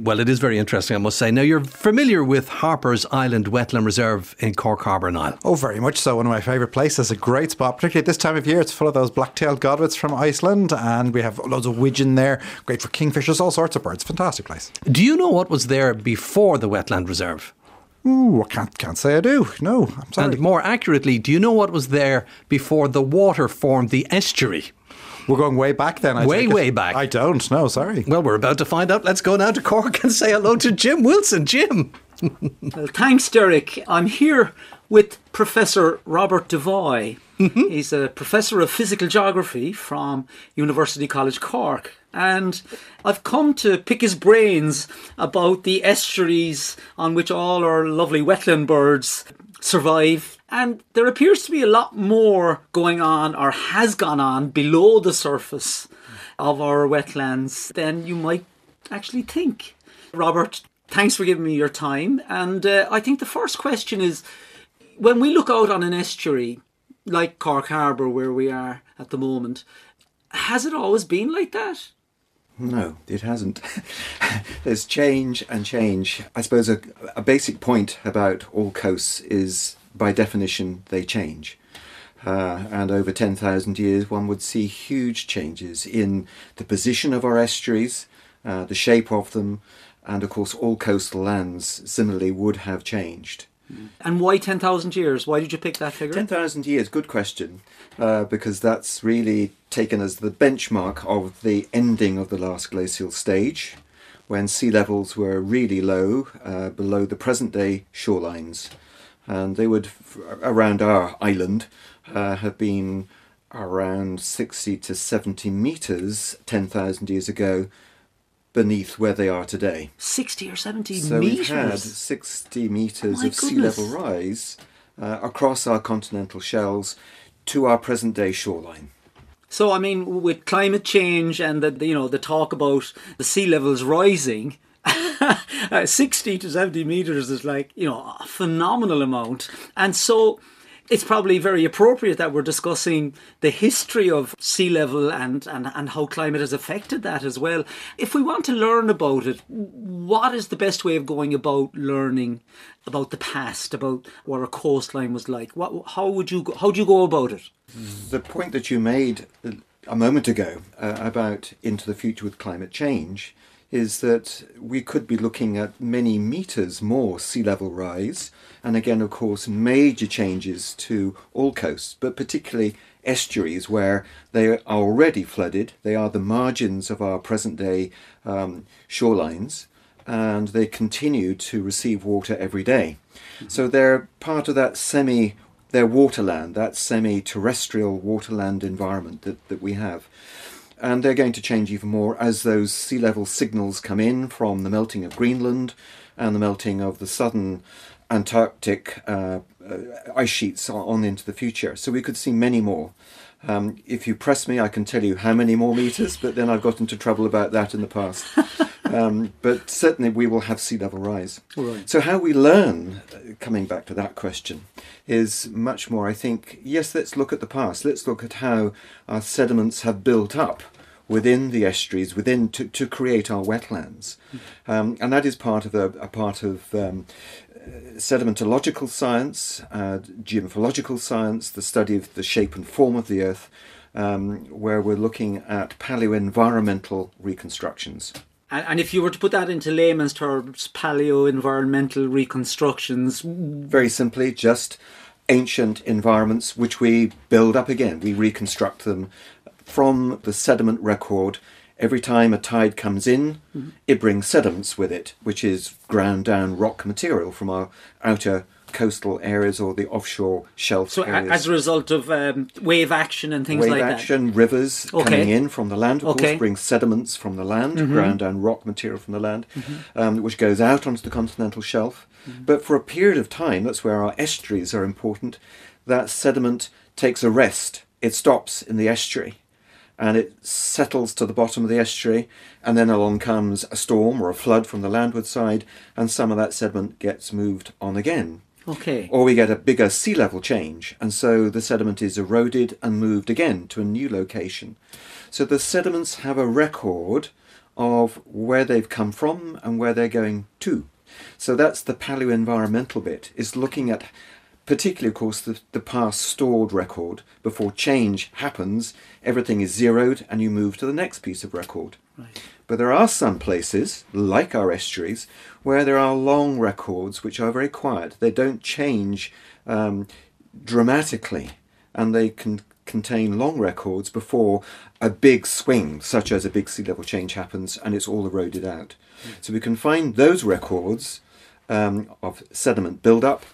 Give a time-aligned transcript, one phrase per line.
[0.00, 1.30] Well, it is very interesting, I must say.
[1.30, 5.38] Now, you're familiar with Harper's Island Wetland Reserve in Cork Harbour, Niall.
[5.44, 6.16] Oh, very much so.
[6.16, 7.12] One of my favourite places.
[7.12, 8.60] A great spot, particularly at this time of year.
[8.60, 12.40] It's full of those black-tailed godwits from Iceland, and we have loads of widgeon there.
[12.66, 14.02] Great for kingfishers, all sorts of birds.
[14.02, 14.72] Fantastic place.
[14.90, 17.54] Do you know what was there before the Wetland Reserve?
[18.04, 19.48] Ooh, I can't, can't say I do.
[19.60, 20.32] No, I'm sorry.
[20.32, 24.72] And more accurately, do you know what was there before the water formed the estuary?
[25.26, 26.16] We're going way back then.
[26.16, 26.96] I Way, way back.
[26.96, 27.50] I don't.
[27.50, 28.04] No, sorry.
[28.06, 29.04] Well, we're about to find out.
[29.04, 31.46] Let's go now to Cork and say hello to Jim Wilson.
[31.46, 31.92] Jim.
[32.22, 33.82] Well, thanks, Derek.
[33.88, 34.52] I'm here
[34.88, 37.18] with Professor Robert Devoy.
[37.38, 37.68] Mm-hmm.
[37.68, 41.94] He's a professor of physical geography from University College Cork.
[42.12, 42.62] And
[43.04, 44.86] I've come to pick his brains
[45.18, 49.24] about the estuaries on which all our lovely wetland birds
[49.60, 50.38] survive.
[50.54, 55.00] And there appears to be a lot more going on, or has gone on, below
[55.00, 55.88] the surface
[56.38, 58.44] of our wetlands than you might
[58.88, 59.74] actually think.
[60.12, 62.22] Robert, thanks for giving me your time.
[62.28, 64.22] And uh, I think the first question is
[64.96, 66.60] when we look out on an estuary
[67.04, 69.64] like Cork Harbour, where we are at the moment,
[70.28, 71.88] has it always been like that?
[72.60, 73.60] No, it hasn't.
[74.62, 76.22] There's change and change.
[76.36, 76.80] I suppose a,
[77.16, 81.58] a basic point about all coasts is, by definition, they change.
[82.26, 87.38] Uh, and over 10,000 years, one would see huge changes in the position of our
[87.38, 88.06] estuaries,
[88.44, 89.60] uh, the shape of them,
[90.06, 93.46] and of course, all coastal lands similarly would have changed.
[94.00, 95.26] And why 10,000 years?
[95.26, 96.14] Why did you pick that figure?
[96.14, 97.62] 10,000 years, good question,
[97.98, 103.10] uh, because that's really taken as the benchmark of the ending of the last glacial
[103.10, 103.76] stage,
[104.28, 108.70] when sea levels were really low, uh, below the present day shorelines.
[109.26, 109.88] And they would,
[110.42, 111.66] around our island,
[112.12, 113.08] uh, have been
[113.52, 117.68] around 60 to 70 metres 10,000 years ago
[118.52, 119.90] beneath where they are today.
[119.98, 121.38] 60 or 70 So metres?
[121.38, 124.56] we've had 60 metres My of sea level rise
[125.00, 126.96] uh, across our continental shelves
[127.46, 128.90] to our present day shoreline.
[129.48, 133.46] So I mean, with climate change and the, you know the talk about the sea
[133.46, 134.58] levels rising,
[135.70, 140.40] uh, sixty to seventy meters is like you know a phenomenal amount, and so
[140.90, 145.90] it's probably very appropriate that we're discussing the history of sea level and, and, and
[145.90, 147.64] how climate has affected that as well.
[147.96, 151.74] If we want to learn about it, what is the best way of going about
[151.74, 152.42] learning
[152.86, 155.52] about the past, about what our coastline was like?
[155.52, 157.48] What, how would you go, how do you go about it?
[158.10, 159.26] The point that you made
[159.86, 163.34] a moment ago uh, about into the future with climate change
[163.74, 168.30] is that we could be looking at many meters more sea level rise,
[168.62, 174.60] and again, of course, major changes to all coasts, but particularly estuaries where they are
[174.68, 175.72] already flooded.
[175.82, 177.90] They are the margins of our present day
[178.24, 179.66] um, shorelines,
[180.06, 182.98] and they continue to receive water every day.
[183.48, 185.34] So they're part of that semi
[185.70, 190.06] their waterland, that semi-terrestrial waterland environment that, that we have.
[190.80, 194.62] And they're going to change even more as those sea level signals come in from
[194.62, 195.74] the melting of Greenland
[196.16, 197.62] and the melting of the southern
[198.10, 199.78] Antarctic uh, uh,
[200.14, 201.74] ice sheets on, on into the future.
[201.76, 202.92] So we could see many more.
[203.46, 206.48] Um, if you press me, I can tell you how many more meters, but then
[206.48, 208.26] I've got into trouble about that in the past.
[208.84, 211.40] Um, but certainly we will have sea level rise.
[211.56, 211.88] Right.
[211.88, 214.66] So, how we learn, uh, coming back to that question,
[215.08, 217.84] is much more, I think, yes, let's look at the past.
[217.84, 218.72] Let's look at how
[219.08, 220.62] our sediments have built up
[221.08, 224.16] within the estuaries, within to, to create our wetlands.
[224.66, 227.06] Um, and that is part of a, a part of um,
[227.96, 233.50] sedimentological science, uh, geomorphological science, the study of the shape and form of the earth,
[233.94, 238.12] um, where we're looking at paleoenvironmental reconstructions.
[238.50, 243.88] And, and if you were to put that into layman's terms, paleo environmental reconstructions, Very
[243.88, 244.78] simply, just
[245.28, 248.00] ancient environments which we build up again.
[248.00, 249.10] We reconstruct them
[249.64, 251.38] from the sediment record.
[251.78, 253.40] Every time a tide comes in,
[253.86, 257.68] it brings sediments with it, which is ground down rock material from our
[258.02, 261.30] outer coastal areas or the offshore shelf so areas.
[261.30, 264.34] as a result of um, wave action and things Wave like action, that?
[264.36, 265.04] Wave action, rivers Okay.
[265.04, 266.22] coming in from the land, of Okay.
[266.24, 266.30] Mm-hmm.
[266.32, 269.46] course, bring sediments from the land, ground down rock material from the land,
[269.94, 272.06] um, which goes out onto the continental shelf.
[272.28, 272.44] Mm-hmm.
[272.44, 275.38] But for a period of time, that's where our estuaries are important,
[275.86, 277.82] that sediment takes a rest.
[278.02, 279.34] It stops in the estuary
[279.98, 282.28] and it settles to the bottom of the estuary,
[282.62, 285.64] and then along comes a storm or a flood from the landward side,
[285.96, 288.42] and some of that sediment gets moved on again.
[288.66, 289.10] Okay.
[289.12, 292.98] or we get a bigger sea level change, and so the sediment is eroded and
[292.98, 294.76] moved again to a new location.
[295.30, 297.28] So the sediments have a record
[297.76, 300.86] of where they've come from and where they're going to.
[301.36, 304.04] So that's the paleoenvironmental bit, is looking at
[304.66, 307.22] particularly, of course, the, the past stored record.
[307.42, 311.96] Before change happens, everything is zeroed and you move to the next piece of record.
[312.16, 312.42] Right.
[312.66, 315.26] But there are some places, like our estuaries,
[315.62, 318.16] where there are long records which are very quiet.
[318.20, 319.32] They don't change
[319.66, 320.06] um,
[320.64, 321.50] dramatically
[321.94, 324.62] and they can contain long records before
[325.00, 328.64] a big swing, such as a big sea level change happens and it's all eroded
[328.64, 328.94] out.
[329.40, 331.20] So we can find those records
[331.68, 333.44] um, of sediment buildup,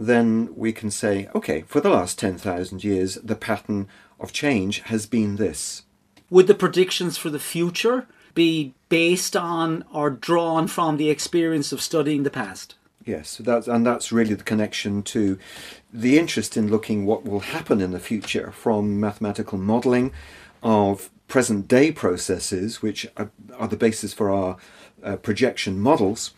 [0.00, 3.86] then we can say, okay, for the last 10,000 years, the pattern
[4.18, 5.82] of change has been this.
[6.30, 11.82] Would the predictions for the future be based on or drawn from the experience of
[11.82, 12.76] studying the past?
[13.04, 15.38] Yes, that's, and that's really the connection to
[15.92, 20.12] the interest in looking what will happen in the future from mathematical modelling
[20.62, 24.56] of present day processes, which are, are the basis for our
[25.02, 26.32] uh, projection models.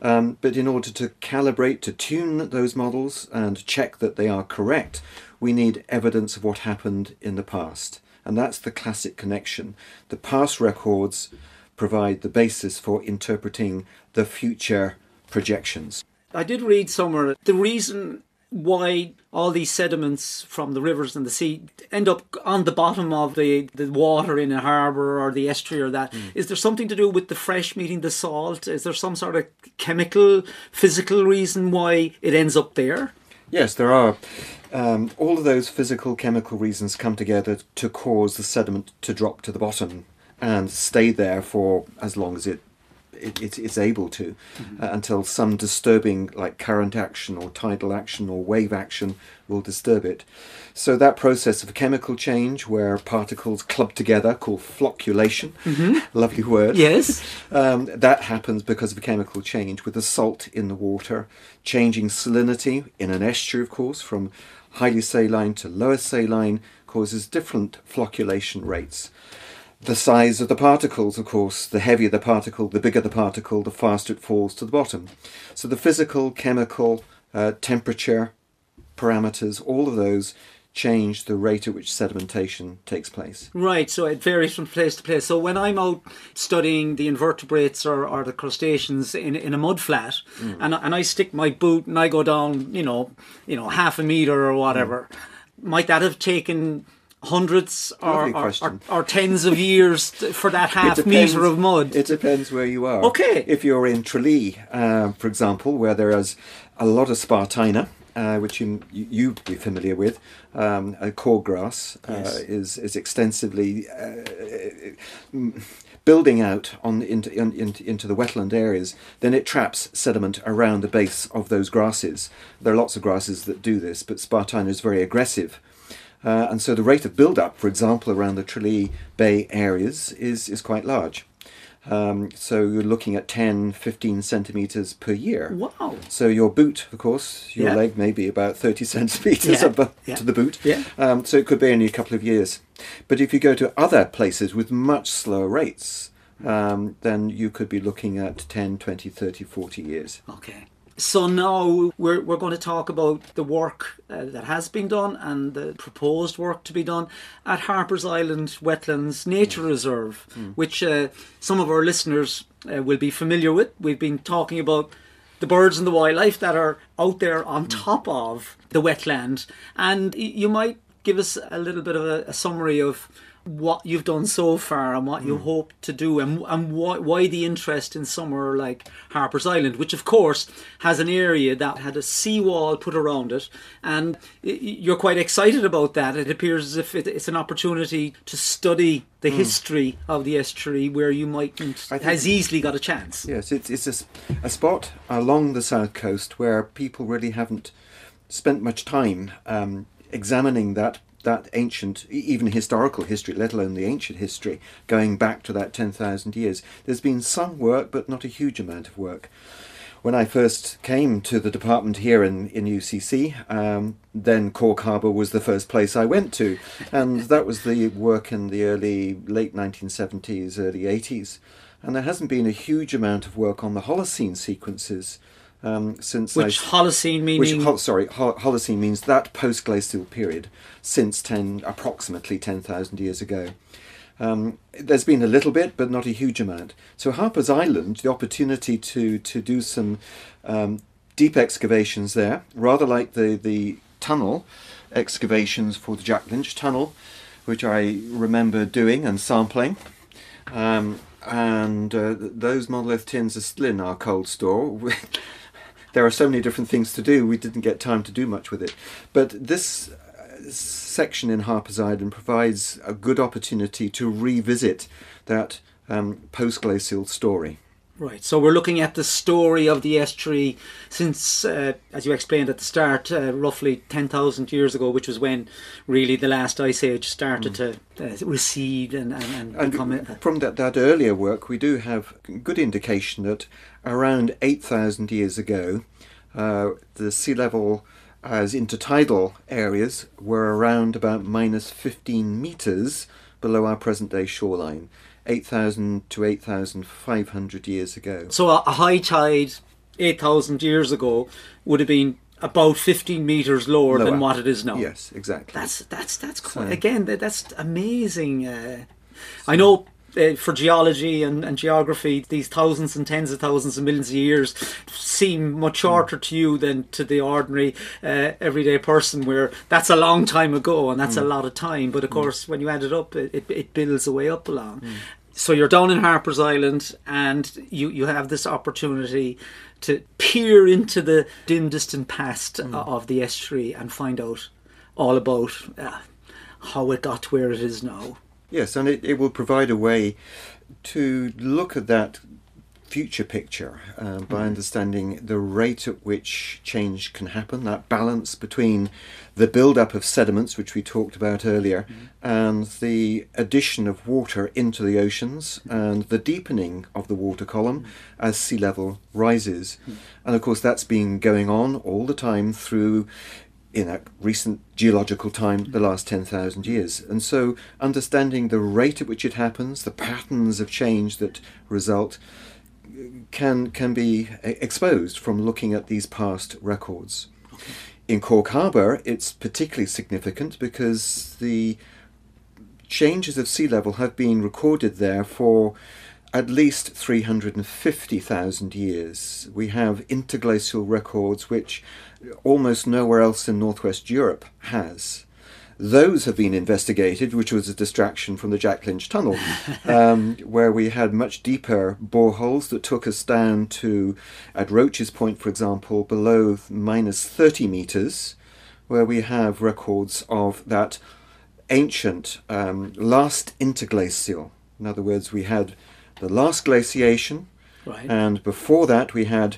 [0.00, 4.44] Um, but in order to calibrate, to tune those models and check that they are
[4.44, 5.02] correct,
[5.40, 8.00] we need evidence of what happened in the past.
[8.24, 9.74] And that's the classic connection.
[10.08, 11.30] The past records
[11.76, 14.96] provide the basis for interpreting the future
[15.30, 16.04] projections.
[16.34, 21.30] I did read somewhere the reason why all these sediments from the rivers and the
[21.30, 21.62] sea
[21.92, 25.82] end up on the bottom of the, the water in a harbour or the estuary
[25.82, 26.12] or that.
[26.12, 26.32] Mm.
[26.34, 28.66] Is there something to do with the fresh meeting the salt?
[28.66, 29.46] Is there some sort of
[29.76, 30.42] chemical,
[30.72, 33.12] physical reason why it ends up there?
[33.50, 34.16] Yes, there are.
[34.72, 39.42] Um, all of those physical, chemical reasons come together to cause the sediment to drop
[39.42, 40.04] to the bottom
[40.40, 42.60] and stay there for as long as it
[43.20, 44.82] it, it, it's able to mm-hmm.
[44.82, 49.16] uh, until some disturbing like current action or tidal action or wave action
[49.48, 50.24] will disturb it.
[50.74, 55.98] So that process of chemical change where particles club together called flocculation, mm-hmm.
[56.18, 56.76] lovely word.
[56.76, 57.22] Yes.
[57.50, 61.26] Um, that happens because of a chemical change with the salt in the water,
[61.64, 64.30] changing salinity in an estuary of course from
[64.72, 69.10] highly saline to lower saline causes different flocculation rates
[69.80, 71.66] the size of the particles, of course.
[71.66, 75.08] The heavier the particle, the bigger the particle, the faster it falls to the bottom.
[75.54, 78.32] So the physical, chemical, uh, temperature
[78.96, 80.34] parameters, all of those
[80.74, 83.50] change the rate at which sedimentation takes place.
[83.52, 85.24] Right, so it varies from place to place.
[85.24, 86.02] So when I'm out
[86.34, 90.56] studying the invertebrates or, or the crustaceans in, in a mud flat mm.
[90.60, 93.10] and, and I stick my boot and I go down, you know,
[93.46, 95.64] you know, half a meter or whatever, mm.
[95.64, 96.84] might that have taken
[97.24, 101.96] hundreds or, or, or, or, tens of years for that half depends, metre of mud?
[101.96, 103.02] It depends where you are.
[103.04, 103.44] Okay.
[103.46, 106.36] If you're in Tralee, uh, for example, where there is
[106.78, 110.20] a lot of Spartina, uh, which you, you be familiar with,
[110.54, 112.38] um, cord grass uh, yes.
[112.38, 114.24] is is extensively uh,
[116.04, 118.96] building out on into, in, into into the wetland areas.
[119.20, 122.30] Then it traps sediment around the base of those grasses.
[122.60, 125.60] There are lots of grasses that do this, but Spartina is very aggressive.
[126.24, 130.48] Uh, and so the rate of build-up, for example, around the Tralee Bay areas is,
[130.48, 131.26] is quite large.
[131.86, 135.52] Um, so you're looking at 10, 15 centimetres per year.
[135.54, 135.96] Wow.
[136.08, 137.74] So your boot, of course, your yeah.
[137.74, 139.66] leg may be about 30 centimetres yeah.
[139.66, 140.16] above yeah.
[140.16, 140.58] to the boot.
[140.64, 140.84] Yeah.
[140.98, 142.60] Um, so it could be only a couple of years.
[143.06, 146.10] But if you go to other places with much slower rates,
[146.44, 150.22] um, then you could be looking at 10, 20, 30, 40 years.
[150.28, 150.66] Okay.
[150.98, 155.14] So now we're, we're going to talk about the work uh, that has been done
[155.14, 157.06] and the proposed work to be done
[157.46, 159.68] at Harper's Island Wetlands Nature mm.
[159.68, 160.54] Reserve, mm.
[160.54, 163.70] which uh, some of our listeners uh, will be familiar with.
[163.78, 164.90] We've been talking about
[165.38, 167.84] the birds and the wildlife that are out there on mm.
[167.84, 169.46] top of the wetland.
[169.76, 173.08] And you might give us a little bit of a, a summary of
[173.48, 175.26] what you've done so far and what mm.
[175.26, 175.44] you hmm.
[175.44, 179.92] hope to do and, and why, why the interest in somewhere like Harper's Island, which
[179.92, 180.46] of course
[180.80, 183.48] has an area that had a seawall put around it.
[183.82, 186.16] And you're quite excited about that.
[186.16, 189.36] It appears as if it's an opportunity to study the mm.
[189.36, 193.24] history of the estuary where you mightn't has easily got a chance.
[193.24, 194.04] Yes, it's, it's a,
[194.42, 197.72] a spot along the south coast where people really haven't
[198.28, 204.18] spent much time um, examining that that ancient, even historical history, let alone the ancient
[204.18, 206.62] history, going back to that 10,000 years.
[206.84, 209.30] There's been some work, but not a huge amount of work.
[210.02, 215.10] When I first came to the department here in, in UCC, um, then Cork Harbour
[215.10, 216.58] was the first place I went to,
[216.92, 221.40] and that was the work in the early, late 1970s, early 80s.
[221.82, 225.18] And there hasn't been a huge amount of work on the Holocene sequences
[225.62, 230.48] um, since which I, Holocene meaning which sorry Holocene means that post glacial period
[230.82, 233.50] since ten approximately ten thousand years ago.
[234.20, 236.74] Um, there's been a little bit, but not a huge amount.
[236.96, 239.98] So Harper's Island, the opportunity to to do some
[240.44, 240.80] um,
[241.16, 244.44] deep excavations there, rather like the the tunnel
[244.92, 246.94] excavations for the Jack Lynch Tunnel,
[247.44, 249.76] which I remember doing and sampling.
[250.52, 254.80] Um, and uh, those monolith tins are still in our cold store.
[255.98, 258.52] there are so many different things to do, we didn't get time to do much
[258.52, 258.72] with it.
[259.12, 264.86] But this uh, section in Harper's Island provides a good opportunity to revisit
[265.26, 267.58] that um, post glacial story.
[268.00, 270.56] Right, so we're looking at the story of the estuary
[270.88, 275.18] since, uh, as you explained at the start, uh, roughly 10,000 years ago, which was
[275.18, 275.48] when
[275.88, 280.04] really the last ice age started to uh, recede and, and, and, And become.
[280.20, 282.14] From that, that earlier work, we do have
[282.44, 283.46] good indication that
[283.84, 285.84] around 8,000 years ago,
[286.36, 287.84] uh, the sea level
[288.22, 293.08] as intertidal areas were around about minus 15 metres
[293.40, 294.88] below our present day shoreline,
[295.28, 298.26] 8,000 to 8,500 years ago.
[298.30, 299.52] so a, high tide
[299.98, 301.28] 8,000 years ago
[301.64, 304.10] would have been about 15 metres lower, Lower.
[304.10, 304.76] than what it is now.
[304.76, 305.52] Yes, exactly.
[305.58, 308.46] That's that's that's quite, So- again that, that's amazing.
[308.46, 308.84] Uh,
[309.48, 313.84] I know uh, for geology and, and geography, these thousands and tens of thousands and
[313.84, 314.54] millions of years
[314.86, 319.24] seem much shorter to you than to the ordinary uh, everyday person.
[319.24, 321.90] Where that's a long time ago and that's a lot of time.
[321.90, 324.48] But of course, when you add it up, it, it, it builds a way up
[324.48, 324.82] along.
[325.38, 329.38] So you're down in Harper's Island, and you, you have this opportunity
[329.82, 334.48] to peer into the dim, distant past o- of the estuary and find out
[334.96, 336.00] all about uh,
[336.58, 338.18] how it got to where it is now.
[338.50, 340.16] Yes, and it, it will provide a way
[340.82, 342.18] to look at that
[342.88, 344.46] future picture uh, by hmm.
[344.46, 348.90] understanding the rate at which change can happen, that balance between
[349.34, 352.06] the build-up of sediments, which we talked about earlier, hmm.
[352.22, 355.70] and the addition of water into the oceans hmm.
[355.70, 357.84] and the deepening of the water column
[358.18, 359.78] as sea level rises.
[360.24, 363.06] And of course, that's been going on all the time through
[363.72, 367.00] in a recent geological time, the last 10,000 years.
[367.00, 372.18] And so, understanding the rate at which it happens, the patterns of change that result,
[373.30, 377.28] can, can be exposed from looking at these past records.
[378.06, 381.76] In Cork Harbour, it's particularly significant because the
[382.88, 385.74] changes of sea level have been recorded there for
[386.32, 389.48] at least 350,000 years.
[389.54, 391.82] We have interglacial records which
[392.44, 395.24] almost nowhere else in northwest Europe has.
[395.80, 399.36] Those have been investigated, which was a distraction from the Jack Lynch Tunnel,
[399.84, 404.16] um, where we had much deeper boreholes that took us down to,
[404.56, 408.34] at Roches Point, for example, below minus 30 metres,
[408.88, 410.98] where we have records of that
[411.70, 414.50] ancient um, last interglacial.
[414.80, 415.74] In other words, we had
[416.20, 417.46] the last glaciation,
[417.86, 418.10] Right.
[418.10, 419.56] and before that we had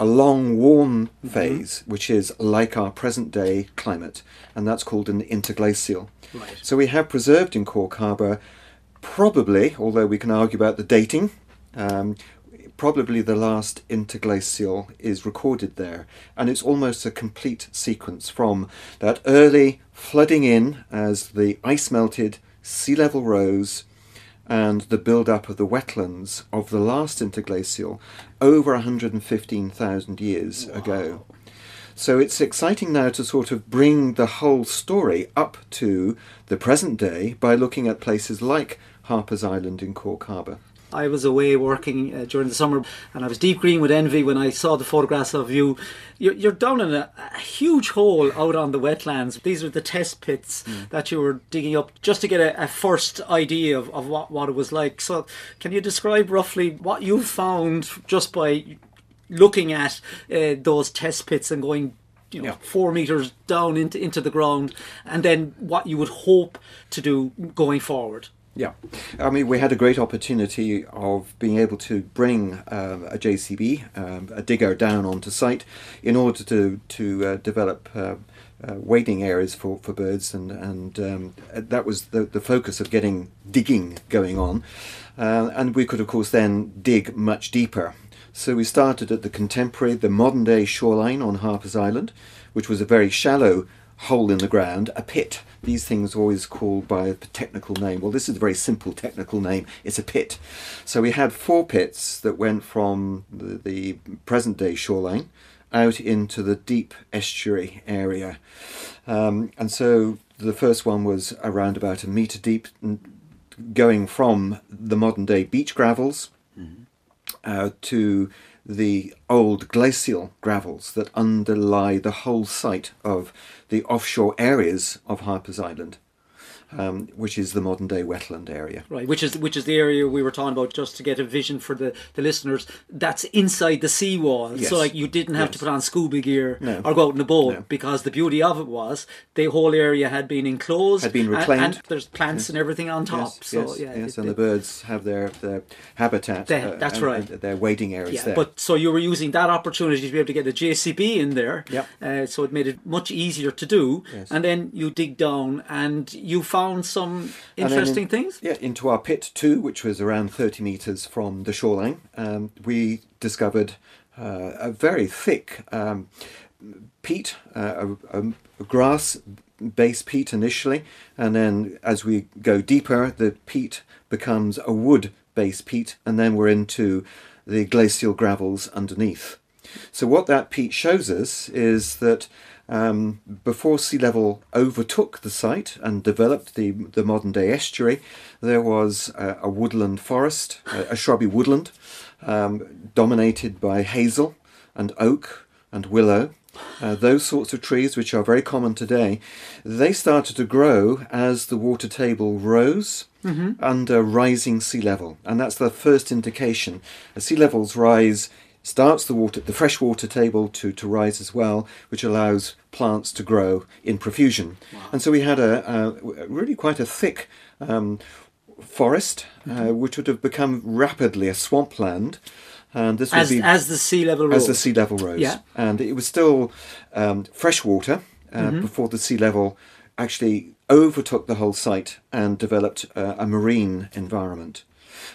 [0.00, 4.22] a long warm phase, which is like our present day climate,
[4.54, 6.08] and that's called an interglacial.
[6.32, 6.58] Right.
[6.62, 8.40] So we have preserved in Cork Harbour,
[9.00, 11.30] probably, although we can argue about the dating,
[11.74, 12.16] um,
[12.76, 18.68] probably the last interglacial is recorded there, and it's almost a complete sequence from
[19.00, 23.84] that early flooding in as the ice melted, sea level rose,
[24.48, 28.00] and the build-up of the wetlands of the last interglacial
[28.40, 31.24] over 115,000 years ago.
[31.94, 36.98] So it's exciting now to sort of bring the whole story up to the present
[36.98, 40.58] day by looking at places like Harper's Island in Cork Harbour.
[40.92, 44.22] I was away working uh, during the summer, and I was deep green with envy
[44.22, 45.76] when I saw the photographs of you.
[46.18, 49.42] You're, you're down in a, a huge hole out on the wetlands.
[49.42, 52.66] These are the test pits that you were digging up just to get a, a
[52.66, 55.00] first idea of, of what, what it was like.
[55.00, 55.26] So,
[55.60, 58.78] can you describe roughly what you found just by
[59.28, 60.00] looking at
[60.32, 61.94] uh, those test pits and going?
[62.30, 62.56] You know, Yeah.
[62.60, 64.74] four meters down into into the ground,
[65.06, 66.58] and then what you would hope
[66.90, 68.28] to do going forward.
[68.58, 68.72] Yeah,
[69.20, 73.96] I mean, we had a great opportunity of being able to bring um, a JCB,
[73.96, 75.64] um, a digger, down onto site
[76.02, 78.16] in order to to uh, develop uh,
[78.64, 82.90] uh, wading areas for, for birds, and and um, that was the the focus of
[82.90, 84.64] getting digging going on,
[85.16, 87.94] uh, and we could of course then dig much deeper.
[88.32, 92.12] So we started at the contemporary, the modern day shoreline on Harper's Island,
[92.54, 93.68] which was a very shallow
[93.98, 95.42] hole in the ground, a pit.
[95.62, 98.00] These things are always called by a technical name.
[98.00, 99.66] Well, this is a very simple technical name.
[99.84, 100.38] It's a pit.
[100.84, 103.92] So we had four pits that went from the, the
[104.24, 105.28] present day shoreline
[105.72, 108.38] out into the deep estuary area.
[109.06, 112.68] Um, and so the first one was around about a metre deep,
[113.72, 116.30] going from the modern day beach gravels
[117.44, 118.30] uh, to
[118.68, 123.32] the old glacial gravels that underlie the whole site of
[123.70, 125.96] the offshore areas of Harper's Island,
[126.76, 128.84] um, which is the modern day wetland area.
[128.88, 131.24] Right, which is which is the area we were talking about, just to get a
[131.24, 132.66] vision for the, the listeners.
[132.90, 134.68] That's inside the seawall, Yes.
[134.70, 136.80] so like you didn't have to put on scuba gear No.
[136.84, 137.64] or go out in a boat No.
[137.68, 141.36] because the beauty of it was the whole area had been enclosed, Had been and-
[141.36, 141.62] reclaimed.
[141.62, 143.32] and, there's plants and everything on top.
[143.36, 145.62] Yes, so yes, yeah, yes, it- and the birds have their, their
[145.94, 146.46] habitat.
[146.46, 147.30] They- that's and- right.
[147.30, 148.34] and their wading areas yeah, there.
[148.34, 151.30] but so you were using that opportunity to be able to get a JCB in
[151.30, 151.64] there.
[151.70, 151.88] Yep.
[152.02, 154.02] Uh, so it made it much easier to do.
[154.12, 154.30] Yes.
[154.30, 158.38] And then you dig down and you found some interesting in- things.
[158.42, 163.02] Yeah, into our pit two, which was around 30 metres from the shoreline, um, we
[163.20, 163.74] discovered
[164.16, 166.08] uh, a very thick um,
[167.02, 169.18] peat, uh, a, a, a grass
[169.76, 170.84] base peat initially,
[171.16, 176.34] and then as we go deeper, the peat becomes a wood base peat, and then
[176.34, 177.04] we're into
[177.46, 179.38] the glacial gravels underneath.
[179.92, 182.28] So what that peat shows us is that
[182.68, 188.00] um, before sea level overtook the site and developed the the modern day estuary,
[188.40, 191.70] there was a, a woodland forest, a, a shrubby woodland,
[192.22, 194.34] um, dominated by hazel
[194.74, 196.30] and oak and willow.
[196.80, 199.20] Uh, those sorts of trees, which are very common today,
[199.64, 203.04] they started to grow as the water table rose
[203.60, 206.80] under rising sea level, and that's the first indication.
[207.14, 208.30] As sea levels rise,
[208.68, 213.22] starts the water, the freshwater table to, to rise as well, which allows plants to
[213.22, 214.56] grow in profusion.
[214.92, 217.28] And so we had a, a really quite a thick
[217.60, 217.98] um,
[218.60, 222.18] forest, uh, which would have become rapidly a swampland.
[222.74, 224.42] And this would be as the sea level rose.
[224.42, 225.20] as the sea level rose.
[225.20, 225.38] Yeah.
[225.54, 226.52] And it was still
[226.92, 228.60] um, fresh water uh, Mm-hmm.
[228.60, 229.56] before the sea level
[229.96, 234.64] actually overtook the whole site and developed uh, a marine environment.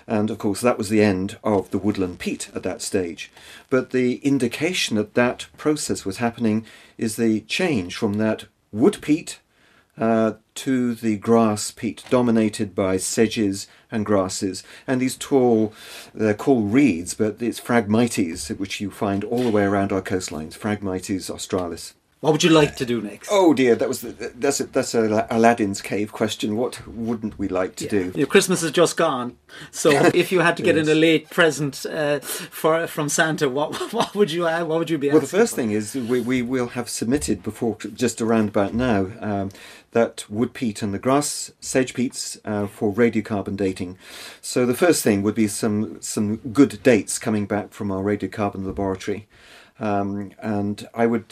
[0.08, 3.32] And of course, that was the end of the woodland peat at that stage.
[3.70, 6.66] But the indication that that process was happening
[6.98, 9.40] is the change from that wood peat
[9.98, 15.74] uh, to the grass peat, dominated by sedges and grasses, and these tall,
[16.14, 20.58] they're called reeds, but it's Phragmites, which you find all the way around our coastlines,
[20.58, 21.94] Phragmites australis.
[22.24, 23.28] What would you like to do next?
[23.30, 26.56] Oh dear, that was the, that's a, that's a Aladdin's cave question.
[26.56, 28.14] What wouldn't we like to do?
[28.16, 29.36] You know, Christmas is just gone,
[29.72, 33.76] so if you had to get in a late present uh, for from Santa, what
[33.94, 35.10] what would you uh, what would you be?
[35.10, 35.58] Well, the first for?
[35.58, 39.52] thing is we, we will have submitted before just around about now um,
[39.92, 43.98] that wood peat and the grass sedge peats uh, for radiocarbon dating.
[44.40, 48.66] So the first thing would be some some good dates coming back from our radiocarbon
[48.66, 49.28] laboratory,
[49.78, 51.26] um, and I would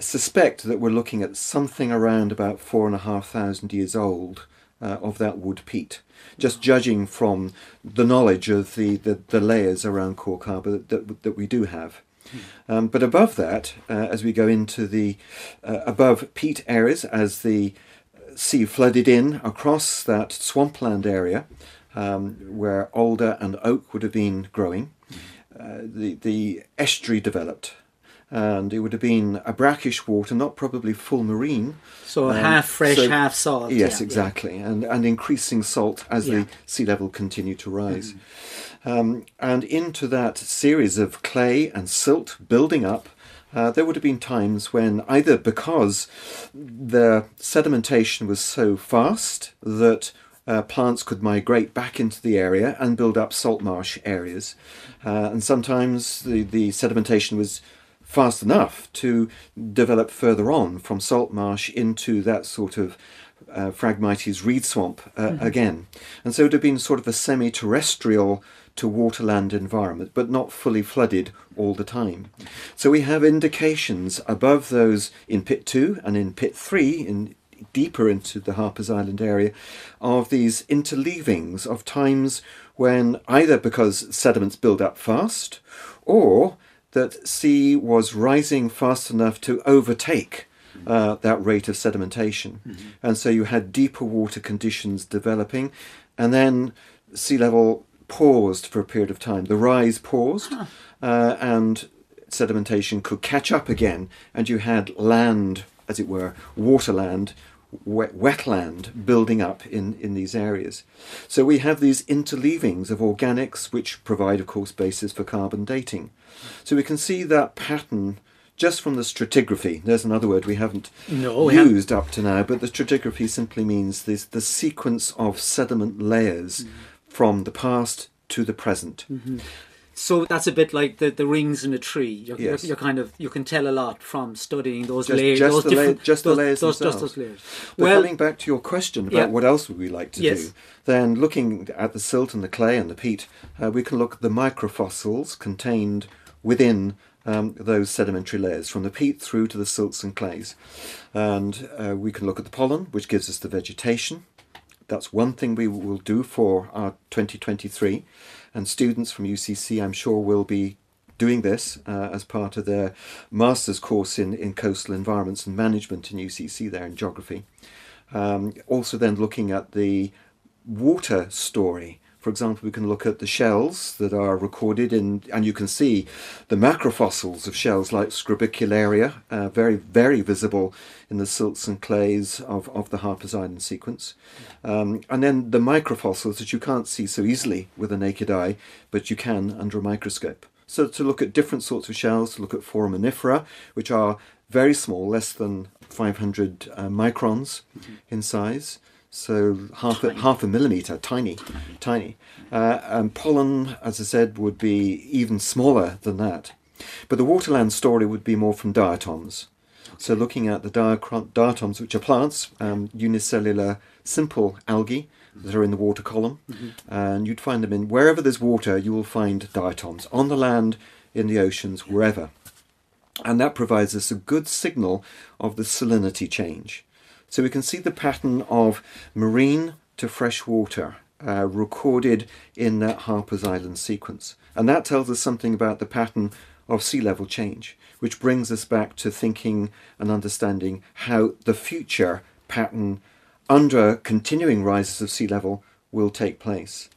[0.00, 4.46] suspect that we're looking at something around about four and a half thousand years old
[4.80, 6.02] uh, of that wood peat.
[6.38, 7.52] Just judging from
[7.84, 11.64] the knowledge of the, the, the layers around Cork Harbour that, that, that we do
[11.64, 12.00] have.
[12.68, 15.16] Um, but above that, uh, as we go into the
[15.64, 17.74] uh, above peat areas, as the
[18.34, 21.46] sea flooded in across that swampland area
[21.94, 24.92] um, where alder and oak would have been growing,
[25.58, 27.74] uh, the, the estuary developed.
[28.30, 31.76] And it would have been a brackish water, not probably full marine.
[32.04, 33.72] So Um, half fresh, so- half salt.
[33.72, 34.04] Yes, yeah.
[34.04, 36.40] exactly, and and increasing salt as Yeah.
[36.40, 38.14] The sea level continued to rise,
[38.84, 43.08] um, and into that series of clay and silt building up.
[43.54, 46.06] Uh, there would have been times when either because
[46.54, 50.12] the sedimentation was so fast that
[50.46, 54.54] uh, plants could migrate back into the area and build up salt marsh areas,
[55.04, 57.62] uh, and sometimes the, the sedimentation was
[58.08, 59.28] fast enough to
[59.74, 62.96] develop further on from salt marsh into that sort of
[63.52, 65.86] uh, Phragmites reed swamp uh, again.
[66.24, 68.42] And so it would have been sort of a semi terrestrial
[68.76, 72.30] to waterland environment, but not fully flooded all the time.
[72.76, 77.34] So we have indications above those in pit 2 and in pit 3, in
[77.74, 79.52] deeper into the Harper's Island area,
[80.00, 82.40] of these interleavings of times
[82.76, 85.60] when either because sediments build up fast
[86.06, 86.56] or
[86.92, 90.46] that sea was rising fast enough to overtake
[90.86, 92.58] uh, that rate of sedimentation.
[93.02, 95.70] And so you had deeper water conditions developing,
[96.16, 96.72] and then
[97.14, 99.44] sea level paused for a period of time.
[99.46, 100.52] The rise paused,
[101.02, 101.88] uh, and
[102.30, 107.32] sedimentation could catch up again, and you had land, as it were, waterland,
[107.84, 110.84] wet, wetland building up in, in these areas.
[111.28, 116.10] So we have these interleavings of organics, which provide, of course, basis for carbon dating.
[116.64, 118.18] So we can see that pattern
[118.56, 119.84] just from the stratigraphy.
[119.84, 121.74] There's another word we haven't No, we haven't.
[121.74, 126.64] used up to now, but the stratigraphy simply means this the sequence of sediment layers
[126.64, 126.68] Mm.
[127.08, 129.06] from the past to the present.
[129.98, 132.12] So that's a bit like the, the rings in a tree.
[132.12, 132.62] You're, Yes.
[132.62, 135.38] you're, you're kind of you can tell a lot from studying those Just- layers.
[135.40, 137.40] just those the la- different, just the those, layers those, just those layers.
[137.76, 139.26] But well, coming back to your question about Yeah.
[139.26, 140.46] what else would we like to Yes.
[140.46, 140.52] do,
[140.84, 143.26] then looking at the silt and the clay and the peat,
[143.60, 146.06] uh, we can look at the microfossils contained
[146.42, 146.94] within
[147.26, 150.54] um, those sedimentary layers, from the peat through to the silts and clays.
[151.12, 154.24] And uh, we can look at the pollen, which gives us the vegetation.
[154.86, 158.04] That's one thing we will do for our 2023.
[158.54, 160.76] And students from UCC, I'm sure, will be
[161.18, 162.94] doing this uh, as part of their
[163.30, 167.44] master's course in, in coastal environments and management in UCC there in geography.
[168.12, 170.12] Um, also, then looking at the
[170.64, 172.00] water story.
[172.18, 175.68] For example, we can look at the shells that are recorded in, and you can
[175.68, 176.06] see
[176.48, 180.74] the macrofossils of shells like Scrobicularia, uh, very, very visible
[181.08, 184.14] in the silts and clays of, of the Harper's Island sequence.
[184.64, 188.56] Um, and then the microfossils that you can't see so easily with a naked eye,
[188.90, 190.44] but you can under a microscope.
[190.66, 194.18] So to look at different sorts of shells, to look at foraminifera, which are
[194.50, 197.62] very small, less than 500 uh, microns
[198.10, 198.78] in size.
[199.10, 201.38] So half a, half a millimeter, tiny,
[201.80, 202.16] tiny.
[202.52, 206.52] Uh, and pollen, as I said, would be even smaller than that.
[207.08, 209.48] But the waterland story would be more from diatoms.
[209.96, 210.70] So looking at the
[211.34, 216.40] diatoms, which are plants, um, unicellular, simple algae that are in the water column,
[216.88, 220.76] and you'd find them in wherever there's water, you will find diatoms on the land,
[221.14, 222.30] in the oceans, wherever.
[223.24, 225.02] And that provides us a good signal
[225.40, 226.84] of the salinity change.
[227.28, 228.82] So we can see the pattern of
[229.14, 234.36] marine to freshwater uh, recorded in that Harper's Island sequence.
[234.54, 236.32] And that tells us something about the pattern
[236.68, 242.22] of sea level change, which brings us back to thinking and understanding how the future
[242.46, 243.00] pattern
[243.48, 246.88] under continuing rises of sea level will take place.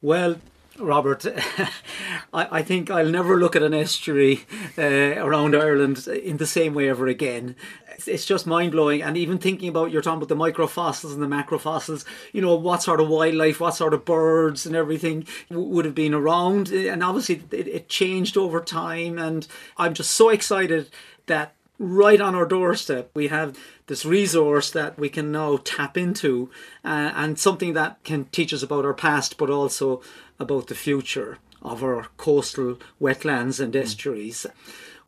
[0.00, 0.36] Well,
[0.78, 1.24] Robert,
[2.32, 4.44] I, I think I'll never look at an estuary
[4.76, 4.82] uh,
[5.24, 7.56] around Ireland in the same way ever again.
[7.94, 9.02] It's, it's just mind blowing.
[9.02, 12.82] And even thinking about, you're talking about the microfossils and the macrofossils, you know, what
[12.82, 16.70] sort of wildlife, what sort of birds and everything w- would have been around.
[16.70, 19.18] And obviously it, it changed over time.
[19.18, 19.46] And
[19.78, 20.90] I'm just so excited
[21.26, 26.50] that right on our doorstep we have this resource that we can now tap into
[26.84, 30.00] uh, and something that can teach us about our past but also
[30.38, 34.46] about the future of our coastal wetlands and estuaries.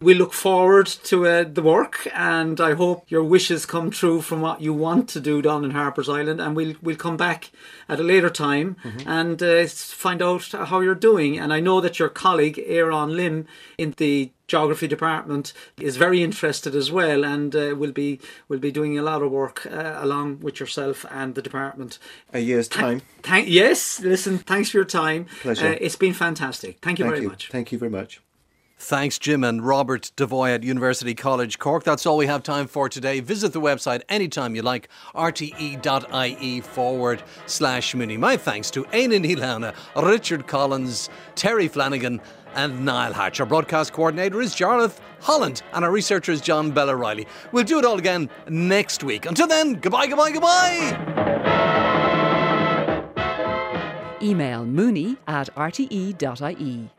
[0.00, 4.40] We look forward to uh, the work and I hope your wishes come true from
[4.40, 7.50] what you want to do down in Harper's Island and we'll we'll come back
[7.88, 11.36] at a later time and uh, find out how you're doing.
[11.36, 16.74] And I know that your colleague Aaron Lim in the geography department is very interested
[16.74, 20.40] as well and uh, will be will be doing a lot of work uh, along
[20.40, 21.98] with yourself and the department
[22.32, 23.02] A year's time.
[23.22, 25.68] Thank yes listen thanks for your time Pleasure.
[25.68, 27.28] Uh, it's been fantastic thank you Thank very you.
[27.28, 28.20] much Thank you very much.
[28.80, 31.82] Thanks, Jim and Robert Devoy at University College Cork.
[31.82, 33.18] That's all we have time for today.
[33.18, 38.16] Visit the website anytime you like, rte.ie forward slash Mooney.
[38.16, 39.74] My thanks to Éanna Ní Lamhna,
[40.08, 42.20] Richard Collins, Terry Flanagan,
[42.54, 43.40] and Niall Hatch.
[43.40, 47.26] Our broadcast coordinator is Jarlath Holland, and our researcher is John Bella Riley.
[47.50, 49.26] We'll do it all again next week.
[49.26, 50.94] Until then, goodbye, goodbye, goodbye.
[54.22, 56.90] Email mooney at rte.ie.